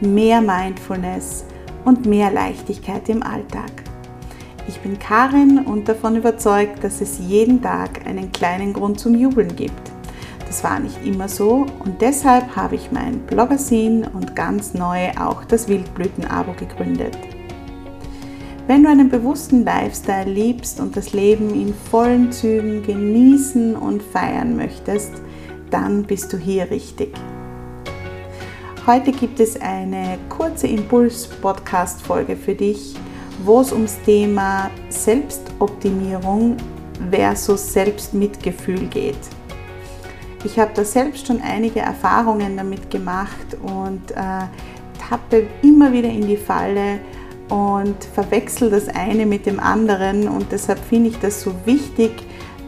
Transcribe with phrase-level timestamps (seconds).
[0.00, 1.44] mehr Mindfulness
[1.84, 3.70] und mehr Leichtigkeit im Alltag.
[4.68, 9.56] Ich bin Karin und davon überzeugt, dass es jeden Tag einen kleinen Grund zum Jubeln
[9.56, 9.80] gibt.
[10.46, 15.44] Das war nicht immer so und deshalb habe ich mein Bloggersin und ganz neu auch
[15.44, 17.16] das Wildblüten-Abo gegründet.
[18.66, 24.56] Wenn du einen bewussten Lifestyle liebst und das Leben in vollen Zügen genießen und feiern
[24.56, 25.12] möchtest,
[25.70, 27.14] dann bist du hier richtig.
[28.88, 32.94] Heute gibt es eine kurze Impuls-Podcast-Folge für dich,
[33.44, 36.56] wo es ums Thema Selbstoptimierung
[37.10, 39.18] versus Selbstmitgefühl geht.
[40.42, 44.46] Ich habe da selbst schon einige Erfahrungen damit gemacht und äh,
[45.06, 47.00] tappe immer wieder in die Falle
[47.50, 52.12] und verwechsel das eine mit dem anderen und deshalb finde ich das so wichtig,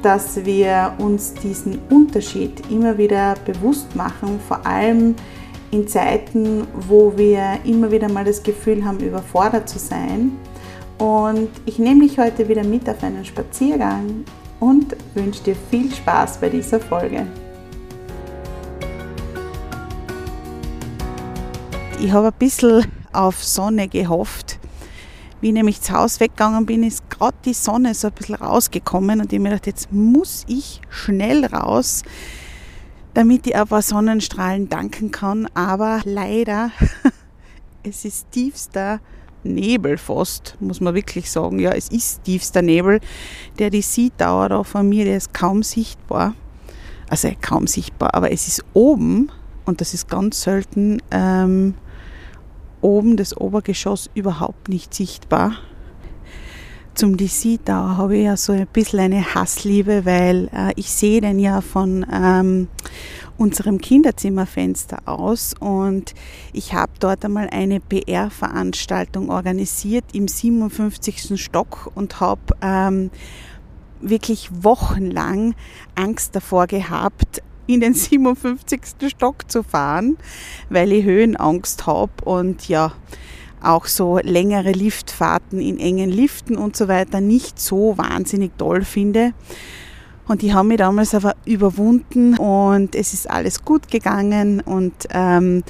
[0.02, 5.14] dass wir uns diesen Unterschied immer wieder bewusst machen, vor allem
[5.70, 10.32] in Zeiten, wo wir immer wieder mal das Gefühl haben, überfordert zu sein.
[10.98, 14.24] Und ich nehme dich heute wieder mit auf einen Spaziergang
[14.58, 17.26] und wünsche dir viel Spaß bei dieser Folge.
[22.02, 24.58] Ich habe ein bisschen auf Sonne gehofft.
[25.40, 29.20] Wie ich nämlich zu Hause weggegangen bin, ist gerade die Sonne so ein bisschen rausgekommen
[29.20, 32.02] und ich habe mir gedacht, jetzt muss ich schnell raus
[33.14, 35.48] damit ich ein paar Sonnenstrahlen danken kann.
[35.54, 36.70] Aber leider,
[37.82, 39.00] es ist tiefster
[39.42, 41.58] Nebel fast, muss man wirklich sagen.
[41.58, 43.00] Ja, es ist tiefster Nebel.
[43.58, 46.34] Der die Siedauer da von mir, der ist kaum sichtbar.
[47.08, 49.32] Also kaum sichtbar, aber es ist oben,
[49.64, 51.74] und das ist ganz selten, ähm,
[52.80, 55.54] oben das Obergeschoss überhaupt nicht sichtbar
[57.00, 57.16] zum
[57.64, 61.62] da habe ich ja so ein bisschen eine Hassliebe, weil äh, ich sehe den ja
[61.62, 62.68] von ähm,
[63.38, 66.14] unserem Kinderzimmerfenster aus und
[66.52, 71.42] ich habe dort einmal eine PR-Veranstaltung organisiert im 57.
[71.42, 73.10] Stock und habe ähm,
[74.02, 75.54] wirklich wochenlang
[75.94, 78.82] Angst davor gehabt, in den 57.
[79.06, 80.18] Stock zu fahren,
[80.68, 82.92] weil ich Höhenangst habe und ja,
[83.62, 89.32] auch so längere Liftfahrten in engen Liften und so weiter nicht so wahnsinnig toll finde.
[90.26, 95.64] Und die haben mich damals aber überwunden und es ist alles gut gegangen und ähm,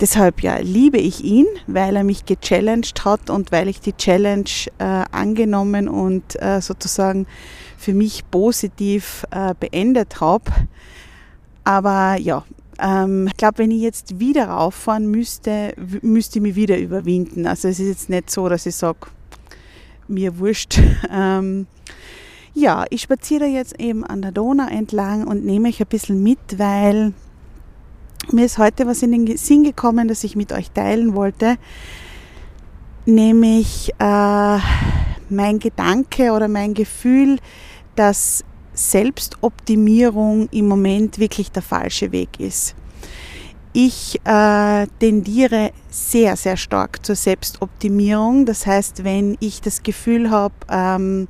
[0.00, 4.48] deshalb ja liebe ich ihn, weil er mich gechallenged hat und weil ich die Challenge
[4.78, 7.26] äh, angenommen und äh, sozusagen
[7.76, 10.50] für mich positiv äh, beendet habe.
[11.64, 12.44] Aber ja,
[12.80, 17.46] ähm, ich glaube, wenn ich jetzt wieder rauffahren müsste, müsste ich mich wieder überwinden.
[17.46, 18.98] Also es ist jetzt nicht so, dass ich sage,
[20.08, 20.80] mir wurscht.
[21.12, 21.66] Ähm,
[22.54, 26.38] ja, ich spaziere jetzt eben an der Donau entlang und nehme euch ein bisschen mit,
[26.58, 27.14] weil
[28.32, 31.56] mir ist heute was in den Sinn gekommen, das ich mit euch teilen wollte,
[33.06, 34.58] nämlich äh,
[35.28, 37.38] mein Gedanke oder mein Gefühl,
[37.96, 38.44] dass
[38.80, 42.74] Selbstoptimierung im Moment wirklich der falsche Weg ist.
[43.72, 48.46] Ich äh, tendiere sehr, sehr stark zur Selbstoptimierung.
[48.46, 51.28] Das heißt, wenn ich das Gefühl habe, ähm,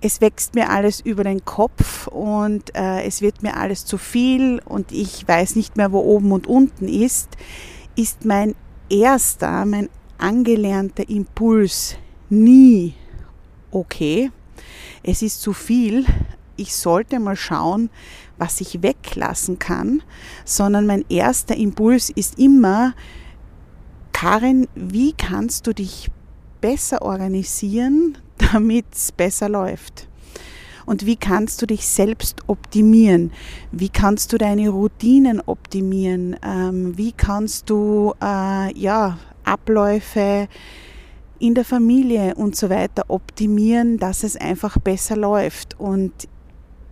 [0.00, 4.60] es wächst mir alles über den Kopf und äh, es wird mir alles zu viel
[4.64, 7.30] und ich weiß nicht mehr, wo oben und unten ist,
[7.96, 8.54] ist mein
[8.88, 9.88] erster, mein
[10.18, 11.96] angelernter Impuls
[12.28, 12.94] nie
[13.70, 14.30] okay,
[15.02, 16.04] es ist zu viel,
[16.56, 17.90] ich sollte mal schauen,
[18.38, 20.02] was ich weglassen kann,
[20.44, 22.94] sondern mein erster Impuls ist immer,
[24.12, 26.10] Karin, wie kannst du dich
[26.60, 28.18] besser organisieren,
[28.52, 30.08] damit es besser läuft?
[30.86, 33.32] Und wie kannst du dich selbst optimieren?
[33.70, 36.36] Wie kannst du deine Routinen optimieren?
[36.42, 40.48] Ähm, wie kannst du äh, ja, Abläufe
[41.40, 45.80] in der Familie und so weiter optimieren, dass es einfach besser läuft?
[45.80, 46.12] Und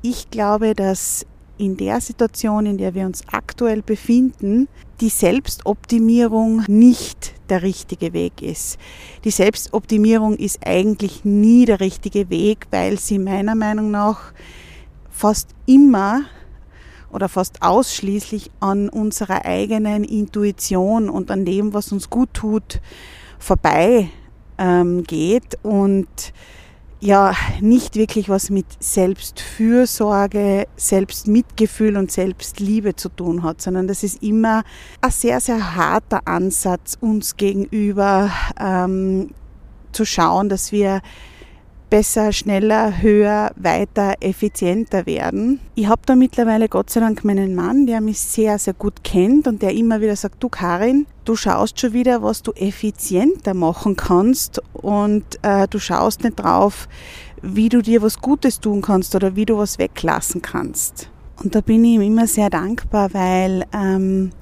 [0.02, 1.26] ich glaube, dass
[1.58, 4.68] in der Situation, in der wir uns aktuell befinden,
[5.00, 8.78] die Selbstoptimierung nicht der richtige Weg ist.
[9.24, 14.32] Die Selbstoptimierung ist eigentlich nie der richtige Weg, weil sie meiner Meinung nach
[15.10, 16.22] fast immer
[17.10, 22.80] oder fast ausschließlich an unserer eigenen Intuition und an dem, was uns gut tut,
[23.38, 24.10] vorbei
[24.58, 26.08] ähm, geht und
[27.00, 34.22] ja nicht wirklich was mit Selbstfürsorge, Selbstmitgefühl und Selbstliebe zu tun hat, sondern das ist
[34.22, 34.64] immer
[35.00, 39.31] ein sehr, sehr harter Ansatz uns gegenüber ähm,
[39.93, 41.00] zu schauen, dass wir
[41.90, 45.61] besser, schneller, höher, weiter, effizienter werden.
[45.75, 49.46] Ich habe da mittlerweile Gott sei Dank meinen Mann, der mich sehr, sehr gut kennt
[49.46, 53.96] und der immer wieder sagt, du Karin, du schaust schon wieder, was du effizienter machen
[53.96, 56.88] kannst und äh, du schaust nicht drauf,
[57.43, 61.11] wie du dir was Gutes tun kannst oder wie du was weglassen kannst.
[61.43, 64.32] Und da bin ich ihm immer sehr dankbar, weil ähm,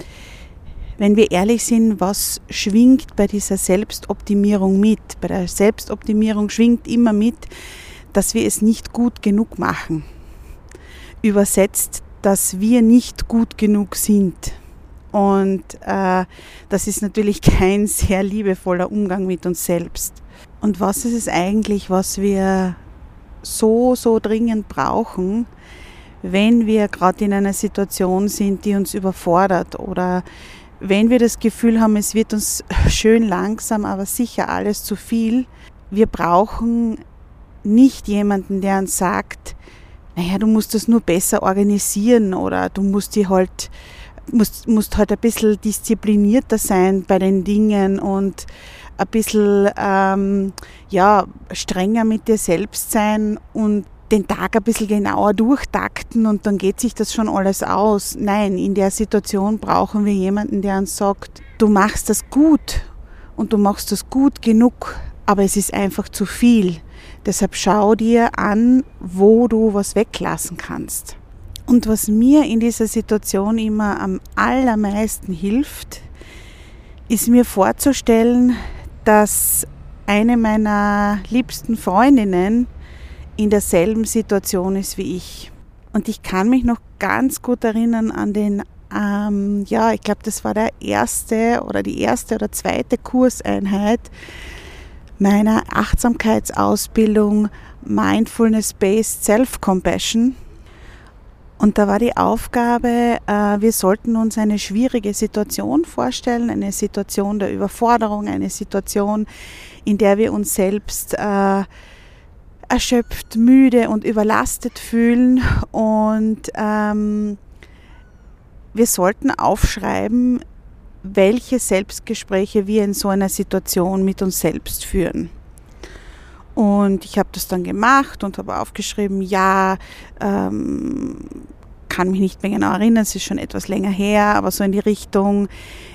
[0.99, 5.21] wenn wir ehrlich sind, was schwingt bei dieser Selbstoptimierung mit?
[5.21, 7.37] Bei der Selbstoptimierung schwingt immer mit,
[8.13, 10.05] dass wir es nicht gut genug machen.
[11.23, 14.55] Übersetzt, dass wir nicht gut genug sind.
[15.13, 16.25] Und äh,
[16.69, 20.23] das ist natürlich kein sehr liebevoller Umgang mit uns selbst.
[20.61, 22.77] Und was ist es eigentlich, was wir
[23.43, 25.47] so, so dringend brauchen,
[26.23, 30.25] wenn wir gerade in einer Situation sind, die uns überfordert oder
[30.81, 35.47] wenn wir das Gefühl haben, es wird uns schön langsam, aber sicher alles zu viel,
[35.91, 36.99] wir brauchen
[37.65, 39.57] nicht jemanden, der uns sagt,
[40.17, 43.71] naja, du musst das nur besser organisieren oder du musst die halt,
[44.33, 48.47] musst, musst halt ein bisschen disziplinierter sein bei den Dingen und
[48.99, 50.53] ein bisschen ähm,
[50.89, 56.59] ja, strenger mit dir selbst sein und den Tag ein bisschen genauer durchtakten und dann
[56.59, 58.17] geht sich das schon alles aus.
[58.19, 62.83] Nein, in der Situation brauchen wir jemanden, der uns sagt, du machst das gut
[63.37, 64.95] und du machst das gut genug,
[65.27, 66.77] aber es ist einfach zu viel.
[67.25, 71.17] Deshalb schau dir an, wo du was weglassen kannst.
[71.67, 76.01] Und was mir in dieser Situation immer am allermeisten hilft,
[77.09, 78.57] ist mir vorzustellen,
[79.05, 79.67] dass
[80.07, 82.69] eine meiner liebsten Freundinnen
[83.37, 85.53] in derselben Situation ist wie ich.
[85.93, 88.63] Und ich kann mich noch ganz gut erinnern an den,
[88.95, 94.01] ähm, ja, ich glaube, das war der erste oder die erste oder zweite Kurseinheit
[95.19, 97.49] meiner Achtsamkeitsausbildung
[97.83, 100.37] Mindfulness-Based Self-Compassion.
[101.59, 107.39] Und da war die Aufgabe, äh, wir sollten uns eine schwierige Situation vorstellen, eine Situation
[107.39, 109.27] der Überforderung, eine Situation,
[109.85, 111.65] in der wir uns selbst äh,
[112.69, 115.43] erschöpft, müde und überlastet fühlen.
[115.71, 117.39] Und ähm,
[118.75, 120.41] wir sollten aufschreiben,
[121.03, 125.31] welche Selbstgespräche wir in so einer Situation mit uns selbst führen.
[126.55, 129.77] Und ich habe das dann gemacht und habe aufgeschrieben, ja,
[130.21, 131.19] ähm,
[131.89, 134.73] kann mich nicht mehr genau erinnern, es ist schon etwas länger her, aber so in
[134.73, 135.49] die Richtung,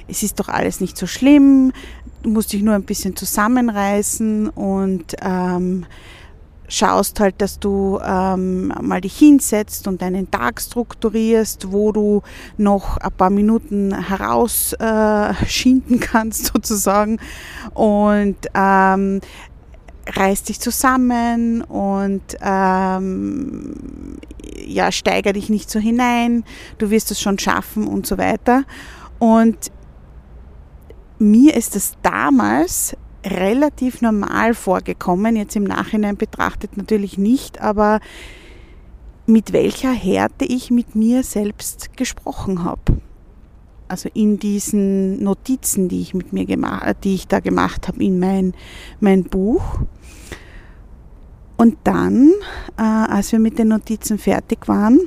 [0.08, 1.74] es ist doch alles nicht so schlimm,
[2.24, 5.86] du musst dich nur ein bisschen zusammenreißen und ähm,
[6.72, 12.22] schaust halt, dass du ähm, mal dich hinsetzt und deinen Tag strukturierst, wo du
[12.58, 17.20] noch ein paar Minuten herausschinden äh, kannst sozusagen
[17.74, 19.20] und ähm,
[20.08, 23.75] reiß dich zusammen und ähm,
[24.66, 26.46] ja, steiger dich nicht so hinein,
[26.78, 28.63] du wirst es schon schaffen und so weiter.
[29.20, 29.72] Und
[31.20, 38.00] mir ist es damals relativ normal vorgekommen, jetzt im Nachhinein betrachtet natürlich nicht, aber
[39.25, 43.00] mit welcher Härte ich mit mir selbst gesprochen habe.
[43.88, 48.20] Also in diesen Notizen, die ich mit mir gemacht, die ich da gemacht habe in
[48.20, 48.54] mein,
[49.00, 49.63] mein Buch.
[51.58, 52.32] Und dann,
[52.78, 55.00] äh, als wir mit den Notizen fertig waren,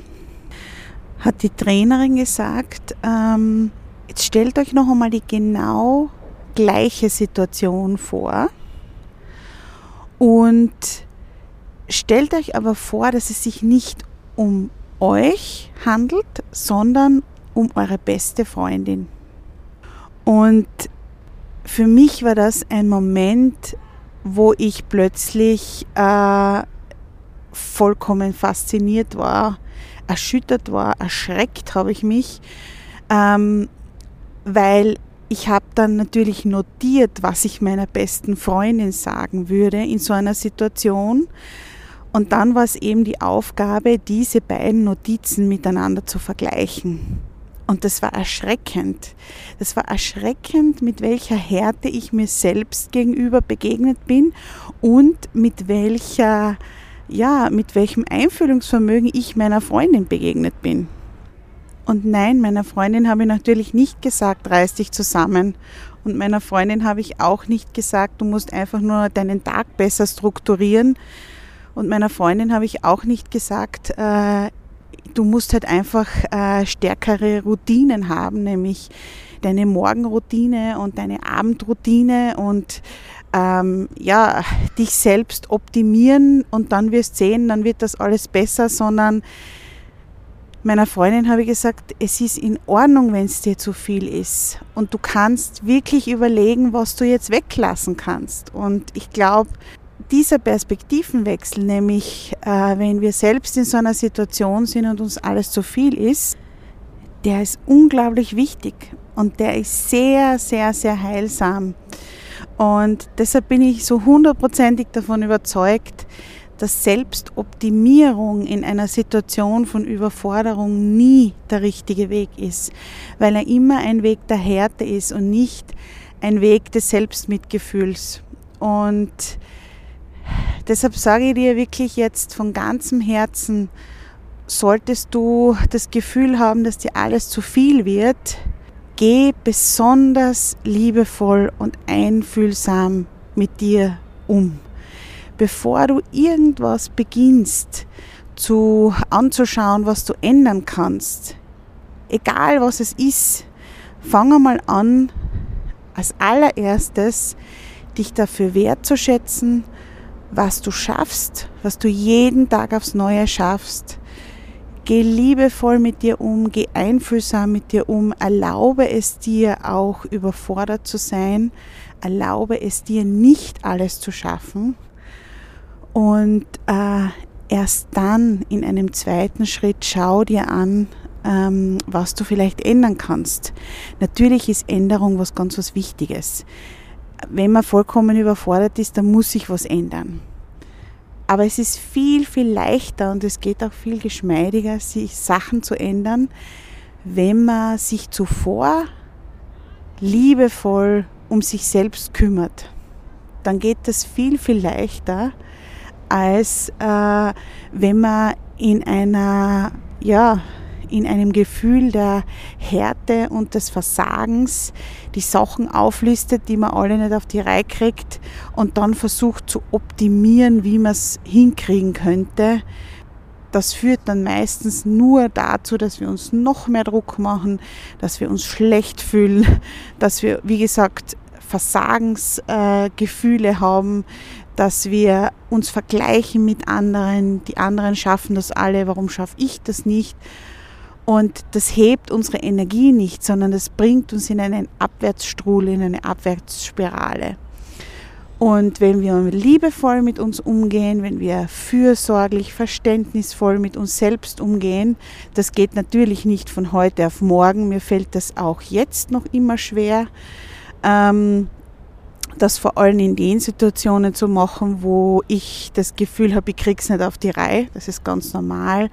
[1.19, 3.71] hat die Trainerin gesagt, ähm,
[4.07, 6.11] jetzt stellt euch noch einmal die genau
[6.55, 8.49] gleiche Situation vor
[10.17, 10.73] und
[11.89, 14.03] stellt euch aber vor, dass es sich nicht
[14.35, 14.69] um
[14.99, 19.07] euch handelt, sondern um eure beste Freundin.
[20.23, 20.67] Und
[21.63, 23.77] für mich war das ein Moment,
[24.23, 26.63] wo ich plötzlich äh,
[27.51, 29.59] vollkommen fasziniert war,
[30.07, 32.41] erschüttert war, erschreckt habe ich mich,
[33.09, 33.69] ähm,
[34.43, 34.95] weil
[35.29, 40.33] ich habe dann natürlich notiert, was ich meiner besten Freundin sagen würde in so einer
[40.33, 41.27] Situation.
[42.11, 47.19] Und dann war es eben die Aufgabe, diese beiden Notizen miteinander zu vergleichen.
[47.67, 49.15] Und das war erschreckend.
[49.57, 54.33] Das war erschreckend, mit welcher Härte ich mir selbst gegenüber begegnet bin
[54.81, 56.57] und mit welcher,
[57.07, 60.87] ja, mit welchem Einfühlungsvermögen ich meiner Freundin begegnet bin.
[61.85, 65.55] Und nein, meiner Freundin habe ich natürlich nicht gesagt, reiß dich zusammen.
[66.03, 70.07] Und meiner Freundin habe ich auch nicht gesagt, du musst einfach nur deinen Tag besser
[70.07, 70.97] strukturieren.
[71.75, 74.49] Und meiner Freundin habe ich auch nicht gesagt, äh,
[75.13, 78.89] du musst halt einfach äh, stärkere Routinen haben, nämlich
[79.41, 82.81] deine Morgenroutine und deine Abendroutine und
[83.33, 84.43] ähm, ja,
[84.77, 89.21] dich selbst optimieren und dann wirst sehen, dann wird das alles besser, sondern
[90.65, 94.59] meiner Freundin habe ich gesagt, es ist in Ordnung, wenn es dir zu viel ist.
[94.73, 98.53] Und du kannst wirklich überlegen, was du jetzt weglassen kannst.
[98.53, 99.51] Und ich glaube,
[100.11, 105.51] dieser Perspektivenwechsel, nämlich äh, wenn wir selbst in so einer Situation sind und uns alles
[105.51, 106.35] zu viel ist,
[107.23, 108.73] der ist unglaublich wichtig
[109.15, 111.75] und der ist sehr, sehr, sehr heilsam.
[112.57, 116.05] Und deshalb bin ich so hundertprozentig davon überzeugt,
[116.57, 122.71] dass Selbstoptimierung in einer Situation von Überforderung nie der richtige Weg ist,
[123.19, 125.73] weil er immer ein Weg der Härte ist und nicht
[126.21, 128.21] ein Weg des Selbstmitgefühls.
[128.59, 129.11] Und
[130.67, 133.69] deshalb sage ich dir wirklich jetzt von ganzem Herzen,
[134.47, 138.37] solltest du das Gefühl haben, dass dir alles zu viel wird,
[138.95, 143.97] geh besonders liebevoll und einfühlsam mit dir
[144.27, 144.59] um
[145.37, 147.85] bevor du irgendwas beginnst
[148.35, 151.35] zu anzuschauen, was du ändern kannst,
[152.09, 153.45] egal was es ist,
[154.01, 155.11] fang mal an,
[155.93, 157.35] als allererstes
[157.97, 159.63] dich dafür wertzuschätzen,
[160.31, 163.99] was du schaffst, was du jeden Tag aufs Neue schaffst.
[164.83, 170.85] Geh liebevoll mit dir um, geh einfühlsam mit dir um, erlaube es dir auch überfordert
[170.85, 171.51] zu sein,
[172.01, 174.75] erlaube es dir nicht alles zu schaffen
[175.95, 177.07] und äh,
[177.47, 180.89] erst dann in einem zweiten Schritt schau dir an,
[181.23, 183.53] ähm, was du vielleicht ändern kannst.
[184.01, 186.45] Natürlich ist Änderung was ganz was Wichtiges.
[187.29, 190.19] Wenn man vollkommen überfordert ist, dann muss sich was ändern.
[191.27, 195.79] Aber es ist viel, viel leichter und es geht auch viel geschmeidiger, sich Sachen zu
[195.79, 196.27] ändern,
[197.05, 198.83] wenn man sich zuvor
[200.01, 202.69] liebevoll um sich selbst kümmert.
[203.43, 205.31] Dann geht das viel, viel leichter,
[206.09, 207.33] als äh,
[207.71, 209.71] wenn man in einer,
[210.01, 210.41] ja,
[210.89, 212.23] in einem Gefühl der
[212.57, 214.73] Härte und des Versagens
[215.15, 218.19] die Sachen auflistet, die man alle nicht auf die Reihe kriegt
[218.55, 222.61] und dann versucht zu optimieren, wie man es hinkriegen könnte.
[223.51, 227.59] Das führt dann meistens nur dazu, dass wir uns noch mehr Druck machen,
[227.99, 229.61] dass wir uns schlecht fühlen,
[229.99, 231.15] dass wir, wie gesagt,
[231.47, 234.03] Versagensgefühle äh, haben,
[234.55, 239.85] dass wir uns vergleichen mit anderen, die anderen schaffen das alle, warum schaffe ich das
[239.85, 240.15] nicht?
[241.05, 246.03] Und das hebt unsere Energie nicht, sondern das bringt uns in einen Abwärtsstrudel, in eine
[246.03, 247.37] Abwärtsspirale.
[248.37, 254.97] Und wenn wir liebevoll mit uns umgehen, wenn wir fürsorglich, verständnisvoll mit uns selbst umgehen,
[255.35, 257.69] das geht natürlich nicht von heute auf morgen.
[257.69, 260.07] Mir fällt das auch jetzt noch immer schwer.
[260.83, 261.47] Ähm,
[262.37, 266.89] das vor allem in den Situationen zu machen, wo ich das Gefühl habe, ich krieg's
[266.89, 267.67] nicht auf die Reihe.
[267.73, 268.89] Das ist ganz normal.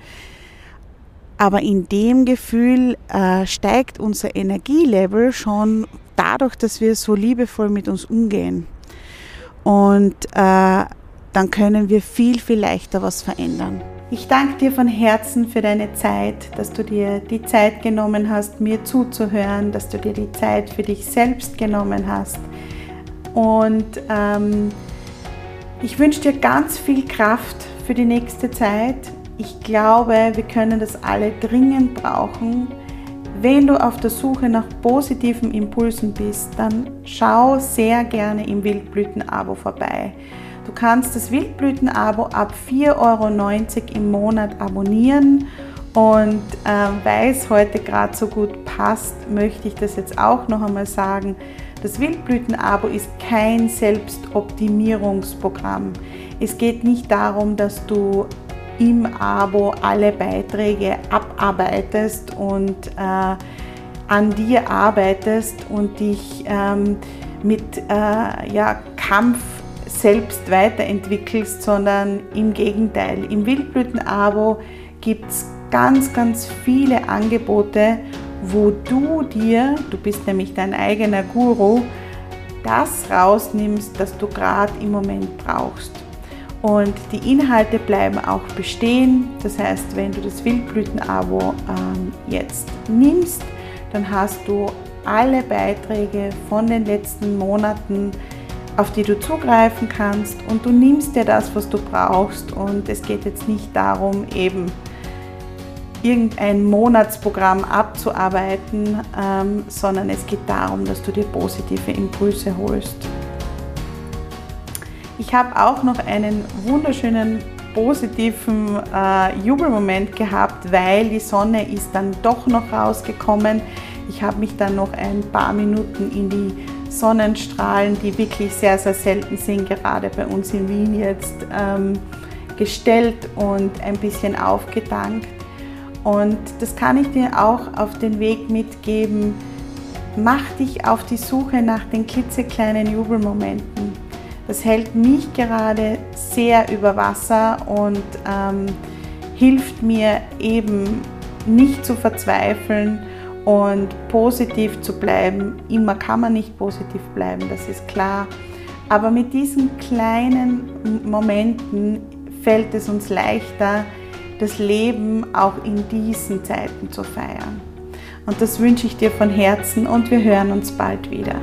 [1.39, 7.89] Aber in dem Gefühl äh, steigt unser Energielevel schon dadurch, dass wir so liebevoll mit
[7.89, 8.67] uns umgehen.
[9.65, 10.85] Und äh,
[11.33, 13.81] dann können wir viel, viel leichter was verändern.
[14.11, 18.61] Ich danke dir von Herzen für deine Zeit, dass du dir die Zeit genommen hast,
[18.61, 22.39] mir zuzuhören, dass du dir die Zeit für dich selbst genommen hast
[23.35, 24.71] und ähm,
[25.83, 29.11] ich wünsche dir ganz viel Kraft für die nächste Zeit.
[29.39, 32.69] Ich glaube, wir können das alle dringend brauchen.
[33.41, 39.55] Wenn du auf der Suche nach positiven Impulsen bist, dann schau sehr gerne im Wildblüten-Abo
[39.55, 40.13] vorbei.
[40.65, 45.49] Du kannst das Wildblüten-Abo ab 4,90 Euro im Monat abonnieren
[45.95, 50.63] und äh, weil es heute gerade so gut passt, möchte ich das jetzt auch noch
[50.63, 51.37] einmal sagen.
[51.83, 55.93] Das Wildblüten-Abo ist kein Selbstoptimierungsprogramm.
[56.41, 58.25] Es geht nicht darum, dass du
[58.79, 63.35] im Abo alle Beiträge abarbeitest und äh,
[64.09, 66.97] an dir arbeitest und dich ähm,
[67.43, 69.41] mit äh, ja, Kampf
[69.87, 73.31] selbst weiterentwickelst, sondern im Gegenteil.
[73.31, 74.61] Im Wildblüten-Abo
[75.01, 77.99] gibt es ganz, ganz viele Angebote,
[78.43, 81.81] wo du dir, du bist nämlich dein eigener Guru,
[82.63, 85.93] das rausnimmst, das du gerade im Moment brauchst.
[86.61, 89.29] Und die Inhalte bleiben auch bestehen.
[89.43, 93.43] Das heißt, wenn du das Wildblüten-Abo ähm, jetzt nimmst,
[93.93, 94.67] dann hast du
[95.05, 98.13] alle Beiträge von den letzten Monaten,
[98.77, 102.53] auf die du zugreifen kannst und du nimmst dir das, was du brauchst.
[102.53, 104.67] Und es geht jetzt nicht darum, eben
[106.03, 112.97] irgendein Monatsprogramm abzuarbeiten, ähm, sondern es geht darum, dass du dir positive Impulse holst.
[115.19, 117.39] Ich habe auch noch einen wunderschönen
[117.75, 123.63] positiven äh, Jubelmoment gehabt, weil die Sonne ist dann doch noch rausgekommen.
[124.09, 128.95] Ich habe mich dann noch ein paar Minuten in die Sonnenstrahlen, die wirklich sehr, sehr
[128.95, 131.95] selten sind, gerade bei uns in Wien jetzt, ähm,
[132.59, 135.27] gestellt und ein bisschen aufgedankt.
[136.05, 139.35] Und das kann ich dir auch auf den Weg mitgeben.
[140.17, 143.93] Mach dich auf die Suche nach den klitzekleinen Jubelmomenten.
[144.49, 148.67] Das hält mich gerade sehr über Wasser und ähm,
[149.37, 151.01] hilft mir eben
[151.47, 152.99] nicht zu verzweifeln
[153.45, 155.57] und positiv zu bleiben.
[155.69, 158.27] Immer kann man nicht positiv bleiben, das ist klar.
[158.89, 162.01] Aber mit diesen kleinen Momenten
[162.43, 163.85] fällt es uns leichter,
[164.39, 167.61] das Leben auch in diesen Zeiten zu feiern.
[168.27, 171.41] Und das wünsche ich dir von Herzen und wir hören uns bald wieder.